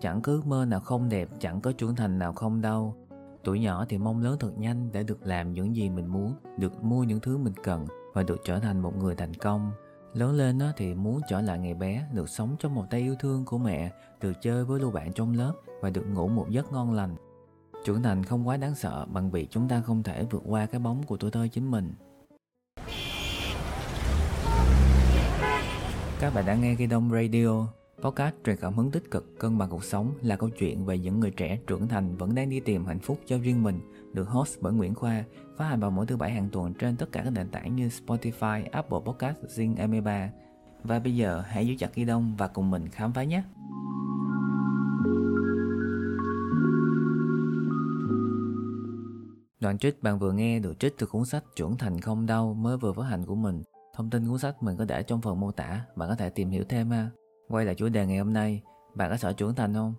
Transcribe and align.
Chẳng 0.00 0.22
cứ 0.22 0.42
mơ 0.44 0.64
nào 0.64 0.80
không 0.80 1.08
đẹp, 1.08 1.28
Chẳng 1.38 1.60
có 1.60 1.72
trưởng 1.72 1.96
thành 1.96 2.18
nào 2.18 2.32
không 2.32 2.60
đâu. 2.60 2.94
Tuổi 3.44 3.60
nhỏ 3.60 3.84
thì 3.88 3.98
mong 3.98 4.20
lớn 4.20 4.36
thật 4.40 4.58
nhanh 4.58 4.92
để 4.92 5.02
được 5.02 5.26
làm 5.26 5.52
những 5.52 5.76
gì 5.76 5.90
mình 5.90 6.06
muốn, 6.06 6.34
Được 6.58 6.84
mua 6.84 7.04
những 7.04 7.20
thứ 7.20 7.38
mình 7.38 7.54
cần 7.62 7.86
Và 8.14 8.22
được 8.22 8.36
trở 8.44 8.58
thành 8.58 8.80
một 8.80 8.96
người 8.96 9.14
thành 9.14 9.34
công. 9.34 9.72
Lớn 10.14 10.34
lên 10.36 10.60
thì 10.76 10.94
muốn 10.94 11.20
trở 11.28 11.40
lại 11.40 11.58
ngày 11.58 11.74
bé, 11.74 12.08
Được 12.12 12.28
sống 12.28 12.56
trong 12.58 12.74
một 12.74 12.84
tay 12.90 13.00
yêu 13.00 13.14
thương 13.20 13.44
của 13.44 13.58
mẹ, 13.58 13.92
Được 14.20 14.32
chơi 14.42 14.64
với 14.64 14.80
lưu 14.80 14.90
bạn 14.90 15.12
trong 15.12 15.32
lớp 15.32 15.52
Và 15.80 15.90
được 15.90 16.04
ngủ 16.14 16.28
một 16.28 16.46
giấc 16.50 16.72
ngon 16.72 16.92
lành. 16.92 17.16
Trưởng 17.84 18.02
thành 18.02 18.24
không 18.24 18.48
quá 18.48 18.56
đáng 18.56 18.74
sợ 18.74 19.06
Bằng 19.06 19.30
vì 19.30 19.46
chúng 19.50 19.68
ta 19.68 19.80
không 19.80 20.02
thể 20.02 20.24
vượt 20.30 20.42
qua 20.46 20.66
cái 20.66 20.80
bóng 20.80 21.02
của 21.02 21.16
tuổi 21.16 21.30
thơ 21.30 21.48
chính 21.52 21.70
mình. 21.70 21.94
Các 26.20 26.34
bạn 26.34 26.46
đã 26.46 26.54
nghe 26.54 26.74
Ghi 26.74 26.86
Đông 26.86 27.10
Radio. 27.10 27.66
Podcast 28.02 28.34
truyền 28.44 28.56
cảm 28.56 28.74
hứng 28.74 28.90
tích 28.90 29.10
cực, 29.10 29.38
cân 29.38 29.58
bằng 29.58 29.68
cuộc 29.70 29.84
sống 29.84 30.12
là 30.22 30.36
câu 30.36 30.50
chuyện 30.50 30.84
về 30.84 30.98
những 30.98 31.20
người 31.20 31.30
trẻ 31.30 31.58
trưởng 31.66 31.88
thành 31.88 32.16
vẫn 32.16 32.34
đang 32.34 32.50
đi 32.50 32.60
tìm 32.60 32.84
hạnh 32.84 32.98
phúc 32.98 33.20
cho 33.26 33.38
riêng 33.38 33.62
mình, 33.62 33.80
được 34.12 34.28
host 34.28 34.58
bởi 34.60 34.72
Nguyễn 34.72 34.94
Khoa, 34.94 35.24
phát 35.56 35.64
hành 35.64 35.80
vào 35.80 35.90
mỗi 35.90 36.06
thứ 36.06 36.16
bảy 36.16 36.30
hàng 36.30 36.48
tuần 36.52 36.74
trên 36.74 36.96
tất 36.96 37.12
cả 37.12 37.22
các 37.24 37.30
nền 37.30 37.48
tảng 37.48 37.76
như 37.76 37.88
Spotify, 37.88 38.64
Apple 38.72 38.98
Podcast, 39.04 39.38
Zing 39.38 39.74
MP3. 39.76 40.28
Và 40.84 40.98
bây 40.98 41.16
giờ 41.16 41.42
hãy 41.46 41.66
giữ 41.66 41.74
chặt 41.78 41.94
ghi 41.94 42.04
đông 42.04 42.36
và 42.38 42.48
cùng 42.48 42.70
mình 42.70 42.88
khám 42.88 43.12
phá 43.12 43.24
nhé! 43.24 43.42
Đoạn 49.60 49.78
trích 49.78 50.02
bạn 50.02 50.18
vừa 50.18 50.32
nghe 50.32 50.58
được 50.58 50.80
trích 50.80 50.94
từ 50.98 51.06
cuốn 51.06 51.24
sách 51.24 51.44
Trưởng 51.56 51.76
thành 51.76 52.00
không 52.00 52.26
đau 52.26 52.54
mới 52.54 52.76
vừa 52.76 52.92
phát 52.92 53.02
hành 53.02 53.26
của 53.26 53.34
mình. 53.34 53.62
Thông 53.94 54.10
tin 54.10 54.28
cuốn 54.28 54.38
sách 54.38 54.62
mình 54.62 54.76
có 54.76 54.84
để 54.84 55.02
trong 55.02 55.20
phần 55.20 55.40
mô 55.40 55.52
tả, 55.52 55.84
bạn 55.96 56.08
có 56.08 56.14
thể 56.14 56.30
tìm 56.30 56.50
hiểu 56.50 56.64
thêm 56.68 56.90
ha. 56.90 57.10
Quay 57.48 57.64
lại 57.64 57.74
chủ 57.74 57.88
đề 57.88 58.06
ngày 58.06 58.18
hôm 58.18 58.32
nay, 58.32 58.62
bạn 58.94 59.10
có 59.10 59.16
sợ 59.16 59.32
trưởng 59.32 59.54
thành 59.54 59.74
không? 59.74 59.94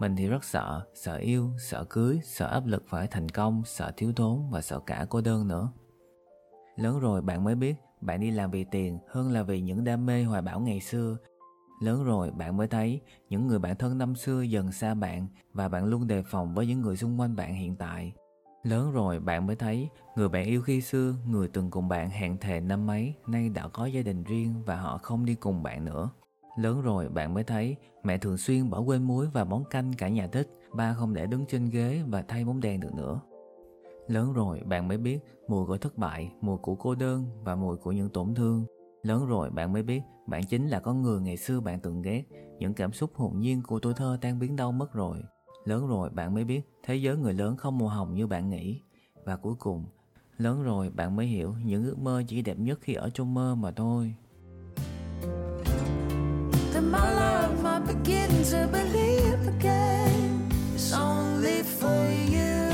Mình 0.00 0.16
thì 0.16 0.26
rất 0.26 0.44
sợ, 0.44 0.86
sợ 0.94 1.16
yêu, 1.16 1.50
sợ 1.58 1.84
cưới, 1.84 2.20
sợ 2.24 2.46
áp 2.46 2.66
lực 2.66 2.84
phải 2.88 3.06
thành 3.06 3.28
công, 3.28 3.62
sợ 3.64 3.92
thiếu 3.96 4.12
thốn 4.16 4.50
và 4.50 4.60
sợ 4.60 4.80
cả 4.86 5.06
cô 5.10 5.20
đơn 5.20 5.48
nữa. 5.48 5.72
Lớn 6.76 7.00
rồi 7.00 7.22
bạn 7.22 7.44
mới 7.44 7.54
biết 7.54 7.74
bạn 8.00 8.20
đi 8.20 8.30
làm 8.30 8.50
vì 8.50 8.64
tiền 8.64 8.98
hơn 9.08 9.32
là 9.32 9.42
vì 9.42 9.60
những 9.60 9.84
đam 9.84 10.06
mê 10.06 10.24
hoài 10.24 10.42
bão 10.42 10.60
ngày 10.60 10.80
xưa. 10.80 11.16
Lớn 11.82 12.04
rồi 12.04 12.30
bạn 12.30 12.56
mới 12.56 12.68
thấy 12.68 13.00
những 13.28 13.46
người 13.46 13.58
bạn 13.58 13.76
thân 13.76 13.98
năm 13.98 14.16
xưa 14.16 14.42
dần 14.42 14.72
xa 14.72 14.94
bạn 14.94 15.28
và 15.52 15.68
bạn 15.68 15.84
luôn 15.84 16.06
đề 16.06 16.22
phòng 16.22 16.54
với 16.54 16.66
những 16.66 16.80
người 16.80 16.96
xung 16.96 17.20
quanh 17.20 17.36
bạn 17.36 17.54
hiện 17.54 17.76
tại. 17.76 18.12
Lớn 18.62 18.92
rồi 18.92 19.20
bạn 19.20 19.46
mới 19.46 19.56
thấy 19.56 19.88
người 20.16 20.28
bạn 20.28 20.44
yêu 20.44 20.62
khi 20.62 20.80
xưa, 20.80 21.14
người 21.26 21.48
từng 21.48 21.70
cùng 21.70 21.88
bạn 21.88 22.10
hẹn 22.10 22.38
thề 22.38 22.60
năm 22.60 22.86
mấy, 22.86 23.14
nay 23.26 23.48
đã 23.48 23.68
có 23.68 23.86
gia 23.86 24.02
đình 24.02 24.24
riêng 24.24 24.62
và 24.66 24.76
họ 24.76 24.98
không 24.98 25.24
đi 25.24 25.34
cùng 25.34 25.62
bạn 25.62 25.84
nữa. 25.84 26.10
Lớn 26.56 26.82
rồi 26.82 27.08
bạn 27.08 27.34
mới 27.34 27.44
thấy 27.44 27.76
mẹ 28.04 28.18
thường 28.18 28.36
xuyên 28.36 28.70
bỏ 28.70 28.80
quên 28.80 29.02
muối 29.02 29.26
và 29.32 29.44
món 29.44 29.64
canh 29.64 29.92
cả 29.92 30.08
nhà 30.08 30.26
thích, 30.26 30.48
ba 30.74 30.94
không 30.94 31.14
để 31.14 31.26
đứng 31.26 31.46
trên 31.46 31.70
ghế 31.70 32.02
và 32.08 32.22
thay 32.22 32.44
bóng 32.44 32.60
đèn 32.60 32.80
được 32.80 32.94
nữa. 32.94 33.20
Lớn 34.08 34.32
rồi 34.32 34.60
bạn 34.60 34.88
mới 34.88 34.98
biết 34.98 35.18
mùi 35.48 35.66
của 35.66 35.76
thất 35.76 35.98
bại, 35.98 36.32
mùi 36.40 36.58
của 36.58 36.74
cô 36.74 36.94
đơn 36.94 37.24
và 37.44 37.54
mùi 37.54 37.76
của 37.76 37.92
những 37.92 38.08
tổn 38.08 38.34
thương. 38.34 38.64
Lớn 39.02 39.26
rồi 39.26 39.50
bạn 39.50 39.72
mới 39.72 39.82
biết 39.82 40.00
bạn 40.26 40.42
chính 40.44 40.68
là 40.68 40.80
con 40.80 41.02
người 41.02 41.20
ngày 41.20 41.36
xưa 41.36 41.60
bạn 41.60 41.80
từng 41.80 42.02
ghét, 42.02 42.24
những 42.58 42.74
cảm 42.74 42.92
xúc 42.92 43.10
hồn 43.14 43.40
nhiên 43.40 43.62
của 43.62 43.78
tuổi 43.78 43.94
thơ 43.94 44.18
tan 44.20 44.38
biến 44.38 44.56
đâu 44.56 44.72
mất 44.72 44.92
rồi. 44.92 45.22
Lớn 45.64 45.88
rồi 45.88 46.10
bạn 46.10 46.34
mới 46.34 46.44
biết 46.44 46.60
thế 46.82 46.96
giới 46.96 47.16
người 47.16 47.34
lớn 47.34 47.56
không 47.56 47.78
màu 47.78 47.88
hồng 47.88 48.14
như 48.14 48.26
bạn 48.26 48.50
nghĩ. 48.50 48.82
Và 49.24 49.36
cuối 49.36 49.54
cùng, 49.58 49.84
lớn 50.36 50.62
rồi 50.62 50.90
bạn 50.90 51.16
mới 51.16 51.26
hiểu 51.26 51.54
những 51.64 51.84
ước 51.84 51.98
mơ 51.98 52.22
chỉ 52.28 52.42
đẹp 52.42 52.58
nhất 52.58 52.78
khi 52.82 52.94
ở 52.94 53.10
trong 53.10 53.34
mơ 53.34 53.54
mà 53.54 53.70
thôi 53.70 54.14
my 56.90 56.98
love, 56.98 57.64
I 57.64 57.78
beginning 57.92 58.44
to 58.52 58.66
believe 58.72 59.46
again. 59.58 60.48
It's 60.74 60.92
only 60.92 61.62
for 61.62 62.00
you, 62.34 62.70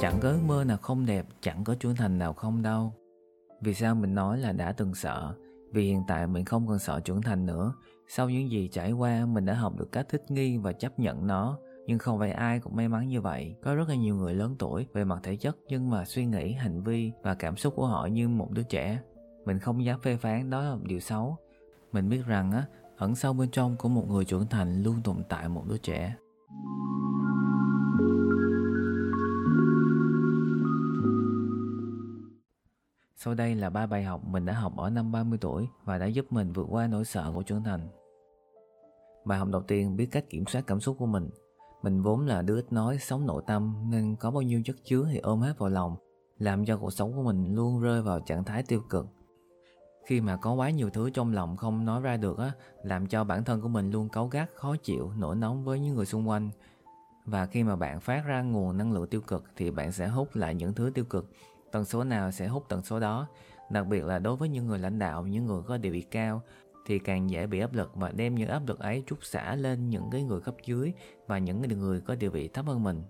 Chẳng 0.00 0.20
có 0.20 0.28
ước 0.28 0.40
mơ 0.46 0.64
nào 0.64 0.76
không 0.76 1.06
đẹp, 1.06 1.26
chẳng 1.40 1.64
có 1.64 1.74
trưởng 1.74 1.96
thành 1.96 2.18
nào 2.18 2.32
không 2.32 2.62
đâu. 2.62 2.92
Vì 3.60 3.74
sao 3.74 3.94
mình 3.94 4.14
nói 4.14 4.38
là 4.38 4.52
đã 4.52 4.72
từng 4.72 4.94
sợ? 4.94 5.34
Vì 5.72 5.84
hiện 5.84 6.02
tại 6.08 6.26
mình 6.26 6.44
không 6.44 6.66
còn 6.66 6.78
sợ 6.78 7.00
trưởng 7.00 7.22
thành 7.22 7.46
nữa. 7.46 7.72
Sau 8.08 8.30
những 8.30 8.50
gì 8.50 8.68
trải 8.72 8.92
qua, 8.92 9.26
mình 9.26 9.46
đã 9.46 9.54
học 9.54 9.72
được 9.78 9.92
cách 9.92 10.06
thích 10.08 10.22
nghi 10.28 10.56
và 10.56 10.72
chấp 10.72 10.98
nhận 10.98 11.26
nó 11.26 11.58
nhưng 11.90 11.98
không 11.98 12.18
phải 12.18 12.30
ai 12.30 12.60
cũng 12.60 12.76
may 12.76 12.88
mắn 12.88 13.08
như 13.08 13.20
vậy 13.20 13.54
có 13.62 13.74
rất 13.74 13.88
là 13.88 13.94
nhiều 13.94 14.16
người 14.16 14.34
lớn 14.34 14.56
tuổi 14.58 14.86
về 14.92 15.04
mặt 15.04 15.20
thể 15.22 15.36
chất, 15.36 15.56
nhưng 15.68 15.90
mà 15.90 16.04
suy 16.04 16.26
nghĩ, 16.26 16.52
hành 16.52 16.82
vi 16.82 17.12
và 17.22 17.34
cảm 17.34 17.56
xúc 17.56 17.74
của 17.76 17.86
họ 17.86 18.06
như 18.06 18.28
một 18.28 18.50
đứa 18.50 18.62
trẻ 18.62 18.98
mình 19.44 19.58
không 19.58 19.84
dám 19.84 20.00
phê 20.00 20.16
phán, 20.16 20.50
đó 20.50 20.62
là 20.62 20.74
một 20.74 20.82
điều 20.84 21.00
xấu 21.00 21.36
mình 21.92 22.08
biết 22.08 22.26
rằng 22.26 22.52
á, 22.52 22.66
ẩn 22.96 23.14
sâu 23.14 23.32
bên 23.32 23.50
trong 23.50 23.76
của 23.76 23.88
một 23.88 24.04
người 24.08 24.24
trưởng 24.24 24.46
thành 24.46 24.82
luôn 24.82 25.02
tồn 25.04 25.16
tại 25.28 25.48
một 25.48 25.64
đứa 25.68 25.76
trẻ 25.76 26.16
Sau 33.16 33.34
đây 33.34 33.54
là 33.54 33.70
ba 33.70 33.86
bài 33.86 34.04
học 34.04 34.24
mình 34.24 34.44
đã 34.44 34.52
học 34.52 34.76
ở 34.76 34.90
năm 34.90 35.12
30 35.12 35.38
tuổi 35.40 35.68
và 35.84 35.98
đã 35.98 36.06
giúp 36.06 36.32
mình 36.32 36.52
vượt 36.52 36.66
qua 36.70 36.86
nỗi 36.86 37.04
sợ 37.04 37.32
của 37.34 37.42
trưởng 37.42 37.62
thành. 37.62 37.88
Bài 39.24 39.38
học 39.38 39.48
đầu 39.48 39.62
tiên, 39.62 39.96
biết 39.96 40.06
cách 40.10 40.24
kiểm 40.30 40.44
soát 40.46 40.64
cảm 40.66 40.80
xúc 40.80 40.96
của 40.98 41.06
mình. 41.06 41.30
Mình 41.82 42.02
vốn 42.02 42.26
là 42.26 42.42
đứa 42.42 42.58
ít 42.58 42.72
nói, 42.72 42.98
sống 42.98 43.26
nội 43.26 43.42
tâm 43.46 43.74
nên 43.90 44.16
có 44.16 44.30
bao 44.30 44.42
nhiêu 44.42 44.62
chất 44.64 44.76
chứa 44.84 45.08
thì 45.12 45.18
ôm 45.18 45.40
hết 45.40 45.58
vào 45.58 45.68
lòng, 45.68 45.96
làm 46.38 46.64
cho 46.64 46.76
cuộc 46.76 46.92
sống 46.92 47.12
của 47.12 47.22
mình 47.22 47.54
luôn 47.54 47.80
rơi 47.80 48.02
vào 48.02 48.20
trạng 48.20 48.44
thái 48.44 48.62
tiêu 48.62 48.80
cực. 48.90 49.06
Khi 50.06 50.20
mà 50.20 50.36
có 50.36 50.52
quá 50.52 50.70
nhiều 50.70 50.90
thứ 50.90 51.10
trong 51.10 51.32
lòng 51.32 51.56
không 51.56 51.84
nói 51.84 52.00
ra 52.00 52.16
được 52.16 52.38
á, 52.38 52.52
làm 52.82 53.06
cho 53.06 53.24
bản 53.24 53.44
thân 53.44 53.60
của 53.60 53.68
mình 53.68 53.90
luôn 53.90 54.08
cáu 54.08 54.26
gắt, 54.26 54.50
khó 54.54 54.76
chịu, 54.76 55.12
nổi 55.18 55.36
nóng 55.36 55.64
với 55.64 55.80
những 55.80 55.94
người 55.94 56.06
xung 56.06 56.28
quanh. 56.28 56.50
Và 57.24 57.46
khi 57.46 57.62
mà 57.62 57.76
bạn 57.76 58.00
phát 58.00 58.26
ra 58.26 58.42
nguồn 58.42 58.78
năng 58.78 58.92
lượng 58.92 59.06
tiêu 59.06 59.20
cực 59.20 59.44
thì 59.56 59.70
bạn 59.70 59.92
sẽ 59.92 60.08
hút 60.08 60.36
lại 60.36 60.54
những 60.54 60.74
thứ 60.74 60.90
tiêu 60.94 61.04
cực. 61.04 61.30
Tần 61.72 61.84
số 61.84 62.04
nào 62.04 62.30
sẽ 62.30 62.48
hút 62.48 62.64
tần 62.68 62.82
số 62.82 63.00
đó. 63.00 63.26
Đặc 63.70 63.86
biệt 63.86 64.04
là 64.04 64.18
đối 64.18 64.36
với 64.36 64.48
những 64.48 64.66
người 64.66 64.78
lãnh 64.78 64.98
đạo, 64.98 65.26
những 65.26 65.46
người 65.46 65.62
có 65.62 65.76
địa 65.76 65.90
vị 65.90 66.00
cao 66.00 66.42
thì 66.86 66.98
càng 66.98 67.30
dễ 67.30 67.46
bị 67.46 67.60
áp 67.60 67.74
lực 67.74 67.90
và 67.94 68.12
đem 68.16 68.34
những 68.34 68.48
áp 68.48 68.62
lực 68.66 68.78
ấy 68.78 69.02
trút 69.06 69.18
xả 69.22 69.54
lên 69.54 69.88
những 69.88 70.04
cái 70.12 70.22
người 70.22 70.40
cấp 70.40 70.54
dưới 70.64 70.92
và 71.26 71.38
những 71.38 71.62
người 71.62 72.00
có 72.00 72.14
địa 72.14 72.28
vị 72.28 72.48
thấp 72.48 72.66
hơn 72.66 72.82
mình. 72.82 73.02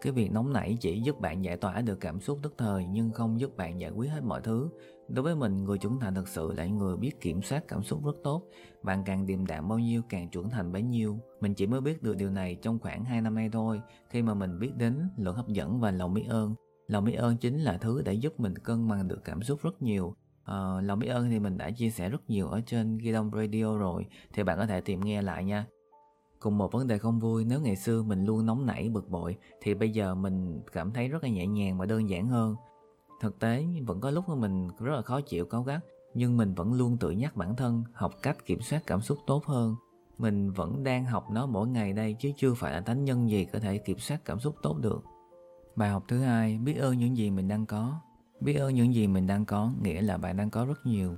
Cái 0.00 0.12
việc 0.12 0.32
nóng 0.32 0.52
nảy 0.52 0.76
chỉ 0.80 1.00
giúp 1.00 1.20
bạn 1.20 1.44
giải 1.44 1.56
tỏa 1.56 1.80
được 1.80 2.00
cảm 2.00 2.20
xúc 2.20 2.38
tức 2.42 2.54
thời 2.58 2.86
nhưng 2.86 3.10
không 3.10 3.40
giúp 3.40 3.56
bạn 3.56 3.80
giải 3.80 3.90
quyết 3.90 4.08
hết 4.08 4.20
mọi 4.24 4.40
thứ. 4.40 4.68
Đối 5.08 5.22
với 5.22 5.34
mình, 5.34 5.64
người 5.64 5.78
trưởng 5.78 6.00
thành 6.00 6.14
thực 6.14 6.28
sự 6.28 6.52
là 6.52 6.66
người 6.66 6.96
biết 6.96 7.20
kiểm 7.20 7.42
soát 7.42 7.68
cảm 7.68 7.82
xúc 7.82 8.04
rất 8.04 8.16
tốt. 8.24 8.42
Bạn 8.82 9.02
càng 9.06 9.26
điềm 9.26 9.46
đạm 9.46 9.68
bao 9.68 9.78
nhiêu 9.78 10.02
càng 10.08 10.28
trưởng 10.30 10.50
thành 10.50 10.72
bấy 10.72 10.82
nhiêu. 10.82 11.18
Mình 11.40 11.54
chỉ 11.54 11.66
mới 11.66 11.80
biết 11.80 12.02
được 12.02 12.16
điều 12.16 12.30
này 12.30 12.54
trong 12.54 12.78
khoảng 12.78 13.04
2 13.04 13.20
năm 13.20 13.34
nay 13.34 13.50
thôi, 13.52 13.80
khi 14.10 14.22
mà 14.22 14.34
mình 14.34 14.58
biết 14.58 14.76
đến 14.76 15.08
luật 15.16 15.36
hấp 15.36 15.48
dẫn 15.48 15.80
và 15.80 15.90
lòng 15.90 16.14
biết 16.14 16.24
ơn. 16.28 16.54
Lòng 16.86 17.04
biết 17.04 17.14
ơn 17.14 17.36
chính 17.36 17.58
là 17.58 17.78
thứ 17.78 18.02
để 18.02 18.12
giúp 18.12 18.40
mình 18.40 18.58
cân 18.58 18.88
bằng 18.88 19.08
được 19.08 19.20
cảm 19.24 19.42
xúc 19.42 19.60
rất 19.62 19.82
nhiều 19.82 20.14
Ờ, 20.48 20.76
uh, 20.78 20.84
lòng 20.84 20.98
biết 20.98 21.08
ơn 21.08 21.30
thì 21.30 21.38
mình 21.38 21.58
đã 21.58 21.70
chia 21.70 21.90
sẻ 21.90 22.08
rất 22.08 22.30
nhiều 22.30 22.48
ở 22.48 22.60
trên 22.66 22.98
ghi 22.98 23.12
đông 23.12 23.30
radio 23.34 23.78
rồi 23.78 24.06
thì 24.32 24.42
bạn 24.42 24.58
có 24.58 24.66
thể 24.66 24.80
tìm 24.80 25.00
nghe 25.00 25.22
lại 25.22 25.44
nha. 25.44 25.66
Cùng 26.40 26.58
một 26.58 26.72
vấn 26.72 26.86
đề 26.86 26.98
không 26.98 27.20
vui 27.20 27.44
nếu 27.44 27.60
ngày 27.60 27.76
xưa 27.76 28.02
mình 28.02 28.24
luôn 28.24 28.46
nóng 28.46 28.66
nảy 28.66 28.88
bực 28.88 29.08
bội 29.08 29.36
thì 29.60 29.74
bây 29.74 29.90
giờ 29.90 30.14
mình 30.14 30.60
cảm 30.72 30.92
thấy 30.92 31.08
rất 31.08 31.22
là 31.22 31.28
nhẹ 31.28 31.46
nhàng 31.46 31.78
và 31.78 31.86
đơn 31.86 32.08
giản 32.08 32.28
hơn. 32.28 32.56
Thực 33.20 33.38
tế 33.38 33.66
vẫn 33.86 34.00
có 34.00 34.10
lúc 34.10 34.28
mà 34.28 34.34
mình 34.34 34.68
rất 34.78 34.94
là 34.94 35.02
khó 35.02 35.20
chịu 35.20 35.46
cáu 35.46 35.62
gắt 35.62 35.80
nhưng 36.14 36.36
mình 36.36 36.54
vẫn 36.54 36.72
luôn 36.72 36.96
tự 36.96 37.10
nhắc 37.10 37.36
bản 37.36 37.56
thân 37.56 37.84
học 37.92 38.12
cách 38.22 38.46
kiểm 38.46 38.60
soát 38.60 38.82
cảm 38.86 39.00
xúc 39.00 39.18
tốt 39.26 39.44
hơn. 39.46 39.76
Mình 40.18 40.50
vẫn 40.50 40.84
đang 40.84 41.04
học 41.04 41.30
nó 41.30 41.46
mỗi 41.46 41.68
ngày 41.68 41.92
đây 41.92 42.16
chứ 42.18 42.30
chưa 42.36 42.54
phải 42.54 42.72
là 42.72 42.80
thánh 42.80 43.04
nhân 43.04 43.30
gì 43.30 43.44
có 43.44 43.58
thể 43.58 43.78
kiểm 43.78 43.98
soát 43.98 44.24
cảm 44.24 44.40
xúc 44.40 44.54
tốt 44.62 44.78
được. 44.80 45.04
Bài 45.76 45.90
học 45.90 46.04
thứ 46.08 46.20
hai 46.20 46.58
biết 46.58 46.74
ơn 46.74 46.98
những 46.98 47.16
gì 47.16 47.30
mình 47.30 47.48
đang 47.48 47.66
có. 47.66 48.00
Biết 48.40 48.54
ơn 48.54 48.74
những 48.74 48.94
gì 48.94 49.06
mình 49.06 49.26
đang 49.26 49.44
có 49.44 49.72
nghĩa 49.82 50.02
là 50.02 50.16
bạn 50.16 50.36
đang 50.36 50.50
có 50.50 50.64
rất 50.64 50.86
nhiều. 50.86 51.16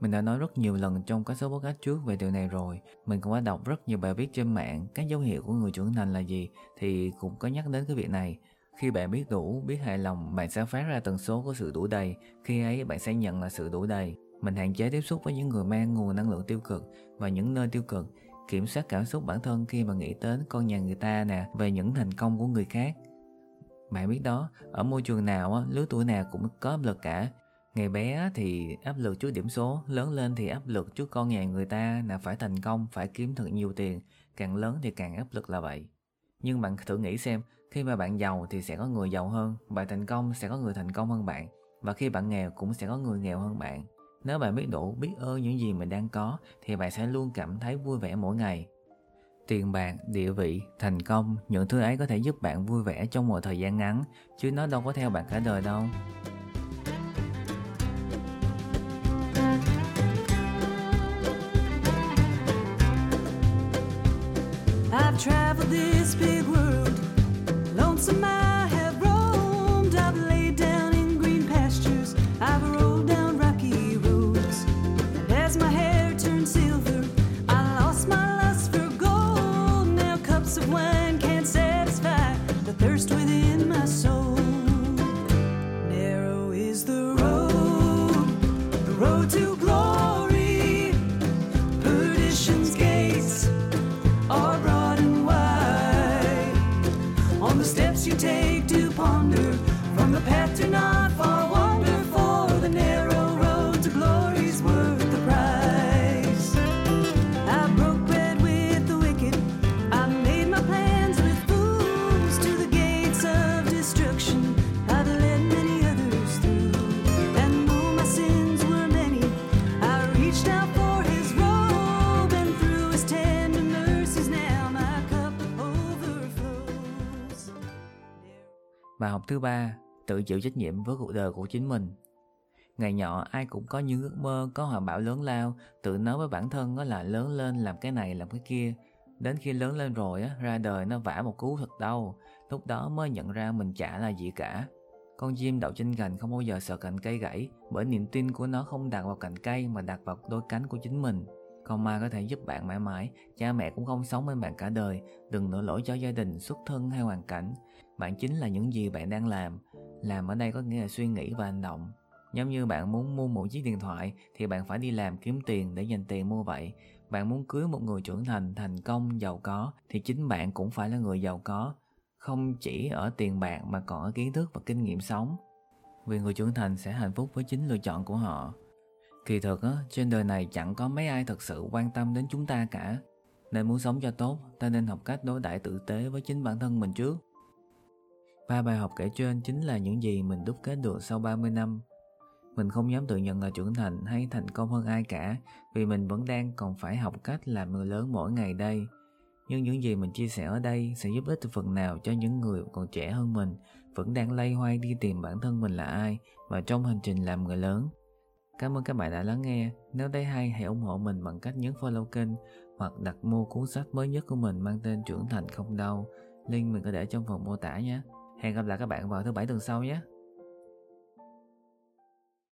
Mình 0.00 0.10
đã 0.10 0.20
nói 0.20 0.38
rất 0.38 0.58
nhiều 0.58 0.74
lần 0.74 1.02
trong 1.06 1.24
các 1.24 1.34
số 1.34 1.48
podcast 1.48 1.76
trước 1.80 2.04
về 2.04 2.16
điều 2.16 2.30
này 2.30 2.48
rồi. 2.48 2.80
Mình 3.06 3.20
cũng 3.20 3.34
đã 3.34 3.40
đọc 3.40 3.64
rất 3.64 3.88
nhiều 3.88 3.98
bài 3.98 4.14
viết 4.14 4.32
trên 4.32 4.54
mạng 4.54 4.86
các 4.94 5.08
dấu 5.08 5.20
hiệu 5.20 5.42
của 5.42 5.52
người 5.52 5.70
trưởng 5.70 5.94
thành 5.94 6.12
là 6.12 6.20
gì 6.20 6.48
thì 6.78 7.12
cũng 7.20 7.36
có 7.38 7.48
nhắc 7.48 7.68
đến 7.68 7.84
cái 7.84 7.96
việc 7.96 8.10
này. 8.10 8.38
Khi 8.80 8.90
bạn 8.90 9.10
biết 9.10 9.30
đủ, 9.30 9.62
biết 9.66 9.76
hài 9.76 9.98
lòng, 9.98 10.36
bạn 10.36 10.50
sẽ 10.50 10.64
phát 10.64 10.82
ra 10.82 11.00
tần 11.00 11.18
số 11.18 11.42
của 11.42 11.54
sự 11.54 11.70
đủ 11.74 11.86
đầy. 11.86 12.16
Khi 12.44 12.62
ấy 12.62 12.84
bạn 12.84 12.98
sẽ 12.98 13.14
nhận 13.14 13.40
là 13.40 13.50
sự 13.50 13.68
đủ 13.68 13.86
đầy. 13.86 14.16
Mình 14.40 14.56
hạn 14.56 14.74
chế 14.74 14.90
tiếp 14.90 15.00
xúc 15.00 15.24
với 15.24 15.34
những 15.34 15.48
người 15.48 15.64
mang 15.64 15.94
nguồn 15.94 16.16
năng 16.16 16.30
lượng 16.30 16.42
tiêu 16.46 16.60
cực 16.60 16.84
và 17.18 17.28
những 17.28 17.54
nơi 17.54 17.68
tiêu 17.68 17.82
cực. 17.82 18.06
Kiểm 18.48 18.66
soát 18.66 18.86
cảm 18.88 19.04
xúc 19.04 19.24
bản 19.26 19.40
thân 19.40 19.66
khi 19.66 19.84
mà 19.84 19.94
nghĩ 19.94 20.14
đến 20.20 20.44
con 20.48 20.66
nhà 20.66 20.78
người 20.78 20.94
ta 20.94 21.24
nè, 21.24 21.46
về 21.54 21.70
những 21.70 21.94
thành 21.94 22.12
công 22.12 22.38
của 22.38 22.46
người 22.46 22.64
khác 22.64 22.94
bạn 23.92 24.08
biết 24.08 24.20
đó, 24.22 24.50
ở 24.72 24.82
môi 24.82 25.02
trường 25.02 25.24
nào, 25.24 25.64
lứa 25.70 25.86
tuổi 25.90 26.04
nào 26.04 26.24
cũng 26.32 26.48
có 26.60 26.70
áp 26.70 26.82
lực 26.82 26.98
cả. 27.02 27.28
Ngày 27.74 27.88
bé 27.88 28.30
thì 28.34 28.76
áp 28.84 28.94
lực 28.98 29.20
trước 29.20 29.30
điểm 29.30 29.48
số, 29.48 29.82
lớn 29.86 30.10
lên 30.10 30.34
thì 30.34 30.48
áp 30.48 30.62
lực 30.66 30.94
trước 30.94 31.10
con 31.10 31.28
nhà 31.28 31.44
người 31.44 31.64
ta 31.64 32.02
là 32.08 32.18
phải 32.18 32.36
thành 32.36 32.60
công, 32.60 32.86
phải 32.92 33.08
kiếm 33.08 33.34
thật 33.34 33.46
nhiều 33.52 33.72
tiền, 33.72 34.00
càng 34.36 34.56
lớn 34.56 34.78
thì 34.82 34.90
càng 34.90 35.16
áp 35.16 35.26
lực 35.32 35.50
là 35.50 35.60
vậy. 35.60 35.84
Nhưng 36.42 36.60
bạn 36.60 36.76
thử 36.86 36.98
nghĩ 36.98 37.18
xem, 37.18 37.42
Khi 37.72 37.82
mà 37.82 37.96
bạn 37.96 38.20
giàu 38.20 38.46
thì 38.50 38.62
sẽ 38.62 38.76
có 38.76 38.86
người 38.86 39.10
giàu 39.10 39.28
hơn, 39.28 39.56
bạn 39.68 39.88
thành 39.88 40.06
công 40.06 40.34
sẽ 40.34 40.48
có 40.48 40.56
người 40.56 40.74
thành 40.74 40.92
công 40.92 41.10
hơn 41.10 41.26
bạn 41.26 41.48
và 41.82 41.92
khi 41.92 42.08
bạn 42.08 42.28
nghèo 42.28 42.50
cũng 42.50 42.74
sẽ 42.74 42.86
có 42.86 42.98
người 42.98 43.20
nghèo 43.20 43.38
hơn 43.38 43.58
bạn. 43.58 43.84
Nếu 44.24 44.38
bạn 44.38 44.54
biết 44.54 44.66
đủ, 44.70 44.92
biết 45.00 45.10
ơn 45.18 45.42
những 45.42 45.58
gì 45.58 45.72
mình 45.72 45.88
đang 45.88 46.08
có 46.08 46.38
thì 46.62 46.76
bạn 46.76 46.90
sẽ 46.90 47.06
luôn 47.06 47.30
cảm 47.34 47.58
thấy 47.58 47.76
vui 47.76 47.98
vẻ 47.98 48.16
mỗi 48.16 48.36
ngày. 48.36 48.66
Tiền 49.52 49.72
bạc, 49.72 49.94
địa 50.06 50.30
vị, 50.30 50.60
thành 50.78 51.02
công, 51.02 51.36
những 51.48 51.68
thứ 51.68 51.80
ấy 51.80 51.96
có 51.96 52.06
thể 52.06 52.16
giúp 52.16 52.42
bạn 52.42 52.66
vui 52.66 52.82
vẻ 52.82 53.06
trong 53.06 53.28
một 53.28 53.40
thời 53.40 53.58
gian 53.58 53.76
ngắn, 53.76 54.04
chứ 54.38 54.50
nó 54.52 54.66
đâu 54.66 54.82
có 54.84 54.92
theo 54.92 55.10
bạn 55.10 55.24
cả 55.30 55.38
đời 55.38 55.60
đâu. 55.60 55.82
I've 64.92 65.18
traveled 65.18 65.70
this 65.70 66.16
big 66.20 66.44
world, 66.54 66.92
lonesome 67.76 68.51
Bài 129.02 129.10
học 129.10 129.22
thứ 129.28 129.40
ba, 129.40 129.76
tự 130.06 130.22
chịu 130.22 130.40
trách 130.40 130.56
nhiệm 130.56 130.82
với 130.82 130.96
cuộc 130.96 131.12
đời 131.12 131.32
của 131.32 131.46
chính 131.46 131.68
mình. 131.68 131.90
Ngày 132.78 132.92
nhỏ 132.92 133.24
ai 133.30 133.46
cũng 133.46 133.66
có 133.66 133.78
những 133.78 134.02
ước 134.02 134.16
mơ, 134.20 134.48
có 134.54 134.64
hoài 134.64 134.80
bão 134.80 134.98
lớn 134.98 135.22
lao, 135.22 135.54
tự 135.82 135.98
nói 135.98 136.18
với 136.18 136.28
bản 136.28 136.50
thân 136.50 136.76
đó 136.76 136.84
là 136.84 137.02
lớn 137.02 137.28
lên 137.28 137.58
làm 137.58 137.76
cái 137.80 137.92
này 137.92 138.14
làm 138.14 138.28
cái 138.28 138.40
kia. 138.44 138.74
Đến 139.18 139.36
khi 139.36 139.52
lớn 139.52 139.76
lên 139.76 139.94
rồi 139.94 140.22
á, 140.22 140.36
ra 140.40 140.58
đời 140.58 140.86
nó 140.86 140.98
vả 140.98 141.22
một 141.22 141.36
cú 141.36 141.56
thật 141.56 141.80
đau, 141.80 142.18
lúc 142.50 142.66
đó 142.66 142.88
mới 142.88 143.10
nhận 143.10 143.32
ra 143.32 143.52
mình 143.52 143.72
chả 143.76 143.98
là 143.98 144.08
gì 144.08 144.30
cả. 144.36 144.66
Con 145.16 145.34
chim 145.34 145.60
đậu 145.60 145.72
trên 145.72 145.94
cành 145.94 146.18
không 146.18 146.30
bao 146.30 146.40
giờ 146.40 146.60
sợ 146.60 146.76
cành 146.76 147.00
cây 147.00 147.18
gãy, 147.18 147.48
bởi 147.70 147.84
niềm 147.84 148.06
tin 148.06 148.32
của 148.32 148.46
nó 148.46 148.64
không 148.64 148.90
đặt 148.90 149.02
vào 149.02 149.16
cành 149.16 149.36
cây 149.36 149.68
mà 149.68 149.80
đặt 149.80 150.00
vào 150.04 150.18
đôi 150.28 150.40
cánh 150.48 150.66
của 150.66 150.78
chính 150.82 151.02
mình. 151.02 151.24
Con 151.64 151.84
ma 151.84 152.00
có 152.00 152.08
thể 152.08 152.20
giúp 152.20 152.40
bạn 152.46 152.66
mãi 152.66 152.78
mãi, 152.78 153.10
cha 153.36 153.52
mẹ 153.52 153.70
cũng 153.70 153.84
không 153.84 154.04
sống 154.04 154.26
bên 154.26 154.40
bạn 154.40 154.54
cả 154.54 154.68
đời, 154.68 155.02
đừng 155.30 155.50
đổ 155.50 155.62
lỗi 155.62 155.82
cho 155.84 155.94
gia 155.94 156.12
đình, 156.12 156.38
xuất 156.38 156.58
thân 156.66 156.90
hay 156.90 157.00
hoàn 157.00 157.22
cảnh. 157.22 157.54
Bạn 157.98 158.14
chính 158.14 158.36
là 158.36 158.48
những 158.48 158.72
gì 158.72 158.88
bạn 158.88 159.10
đang 159.10 159.26
làm. 159.26 159.58
Làm 160.02 160.28
ở 160.28 160.34
đây 160.34 160.52
có 160.52 160.60
nghĩa 160.60 160.80
là 160.80 160.88
suy 160.88 161.06
nghĩ 161.06 161.32
và 161.34 161.44
hành 161.44 161.62
động. 161.62 161.92
Giống 162.32 162.48
như 162.48 162.66
bạn 162.66 162.92
muốn 162.92 163.16
mua 163.16 163.28
một 163.28 163.46
chiếc 163.50 163.62
điện 163.62 163.80
thoại 163.80 164.12
thì 164.34 164.46
bạn 164.46 164.66
phải 164.66 164.78
đi 164.78 164.90
làm 164.90 165.16
kiếm 165.16 165.40
tiền 165.46 165.74
để 165.74 165.82
dành 165.82 166.04
tiền 166.04 166.28
mua 166.28 166.42
vậy. 166.42 166.72
Bạn 167.10 167.28
muốn 167.28 167.44
cưới 167.48 167.68
một 167.68 167.82
người 167.82 168.00
trưởng 168.00 168.24
thành, 168.24 168.54
thành 168.54 168.80
công, 168.80 169.20
giàu 169.20 169.40
có 169.42 169.72
thì 169.88 170.00
chính 170.00 170.28
bạn 170.28 170.52
cũng 170.52 170.70
phải 170.70 170.90
là 170.90 170.98
người 170.98 171.20
giàu 171.20 171.40
có. 171.44 171.74
Không 172.18 172.54
chỉ 172.60 172.88
ở 172.88 173.10
tiền 173.16 173.40
bạc 173.40 173.60
mà 173.64 173.80
còn 173.80 174.02
ở 174.02 174.12
kiến 174.12 174.32
thức 174.32 174.50
và 174.54 174.60
kinh 174.66 174.84
nghiệm 174.84 175.00
sống. 175.00 175.36
Vì 176.06 176.18
người 176.18 176.34
trưởng 176.34 176.54
thành 176.54 176.76
sẽ 176.76 176.92
hạnh 176.92 177.12
phúc 177.12 177.30
với 177.34 177.44
chính 177.44 177.68
lựa 177.68 177.78
chọn 177.78 178.04
của 178.04 178.16
họ. 178.16 178.54
Kỳ 179.26 179.40
thực 179.40 179.62
á, 179.62 179.72
trên 179.90 180.10
đời 180.10 180.24
này 180.24 180.48
chẳng 180.50 180.74
có 180.74 180.88
mấy 180.88 181.08
ai 181.08 181.24
thật 181.24 181.42
sự 181.42 181.64
quan 181.70 181.90
tâm 181.90 182.14
đến 182.14 182.26
chúng 182.30 182.46
ta 182.46 182.66
cả. 182.70 182.98
Nên 183.52 183.68
muốn 183.68 183.78
sống 183.78 184.00
cho 184.00 184.10
tốt, 184.10 184.38
ta 184.58 184.68
nên 184.68 184.86
học 184.86 184.98
cách 185.04 185.24
đối 185.24 185.40
đãi 185.40 185.58
tử 185.58 185.78
tế 185.86 186.08
với 186.08 186.20
chính 186.20 186.42
bản 186.42 186.58
thân 186.58 186.80
mình 186.80 186.92
trước. 186.92 187.16
Ba 188.48 188.62
bài 188.62 188.76
học 188.76 188.92
kể 188.96 189.10
trên 189.14 189.40
chính 189.40 189.60
là 189.60 189.78
những 189.78 190.02
gì 190.02 190.22
mình 190.22 190.44
đúc 190.44 190.56
kết 190.62 190.76
được 190.76 191.02
sau 191.02 191.18
30 191.18 191.50
năm. 191.50 191.80
Mình 192.56 192.70
không 192.70 192.92
dám 192.92 193.06
tự 193.06 193.16
nhận 193.16 193.42
là 193.42 193.50
trưởng 193.50 193.74
thành 193.74 194.04
hay 194.04 194.28
thành 194.30 194.48
công 194.48 194.68
hơn 194.68 194.86
ai 194.86 195.04
cả 195.04 195.36
vì 195.74 195.86
mình 195.86 196.08
vẫn 196.08 196.24
đang 196.24 196.52
còn 196.56 196.74
phải 196.74 196.96
học 196.96 197.14
cách 197.24 197.48
làm 197.48 197.72
người 197.72 197.86
lớn 197.86 198.12
mỗi 198.12 198.32
ngày 198.32 198.54
đây. 198.54 198.86
Nhưng 199.48 199.62
những 199.62 199.82
gì 199.82 199.96
mình 199.96 200.12
chia 200.12 200.28
sẻ 200.28 200.44
ở 200.44 200.58
đây 200.58 200.94
sẽ 200.96 201.10
giúp 201.14 201.24
ích 201.26 201.40
phần 201.52 201.74
nào 201.74 201.98
cho 201.98 202.12
những 202.12 202.40
người 202.40 202.62
còn 202.72 202.88
trẻ 202.88 203.10
hơn 203.10 203.32
mình 203.32 203.56
vẫn 203.94 204.14
đang 204.14 204.32
lay 204.32 204.52
hoay 204.52 204.78
đi 204.78 204.94
tìm 205.00 205.22
bản 205.22 205.40
thân 205.40 205.60
mình 205.60 205.72
là 205.72 205.84
ai 205.84 206.18
và 206.48 206.60
trong 206.60 206.84
hành 206.84 207.00
trình 207.02 207.24
làm 207.24 207.44
người 207.44 207.56
lớn. 207.56 207.88
Cảm 208.62 208.76
ơn 208.76 208.84
các 208.84 208.96
bạn 208.96 209.10
đã 209.10 209.22
lắng 209.22 209.42
nghe. 209.42 209.70
Nếu 209.92 210.08
thấy 210.08 210.24
hay, 210.24 210.50
hãy 210.50 210.64
ủng 210.64 210.80
hộ 210.80 210.98
mình 210.98 211.24
bằng 211.24 211.40
cách 211.40 211.56
nhấn 211.56 211.72
follow 211.72 212.04
kênh 212.04 212.28
hoặc 212.78 212.92
đặt 212.98 213.16
mua 213.22 213.44
cuốn 213.44 213.66
sách 213.66 213.86
mới 213.92 214.08
nhất 214.08 214.24
của 214.26 214.36
mình 214.36 214.60
mang 214.60 214.80
tên 214.82 215.02
Trưởng 215.06 215.26
thành 215.30 215.48
không 215.48 215.76
đau. 215.76 216.06
Link 216.48 216.72
mình 216.72 216.82
có 216.82 216.90
để 216.90 217.06
trong 217.06 217.24
phần 217.24 217.44
mô 217.44 217.56
tả 217.56 217.78
nhé. 217.78 218.00
Hẹn 218.40 218.54
gặp 218.54 218.66
lại 218.66 218.78
các 218.78 218.86
bạn 218.86 219.08
vào 219.08 219.22
thứ 219.22 219.32
bảy 219.32 219.46
tuần 219.46 219.60
sau 219.60 219.82
nhé. 219.82 220.00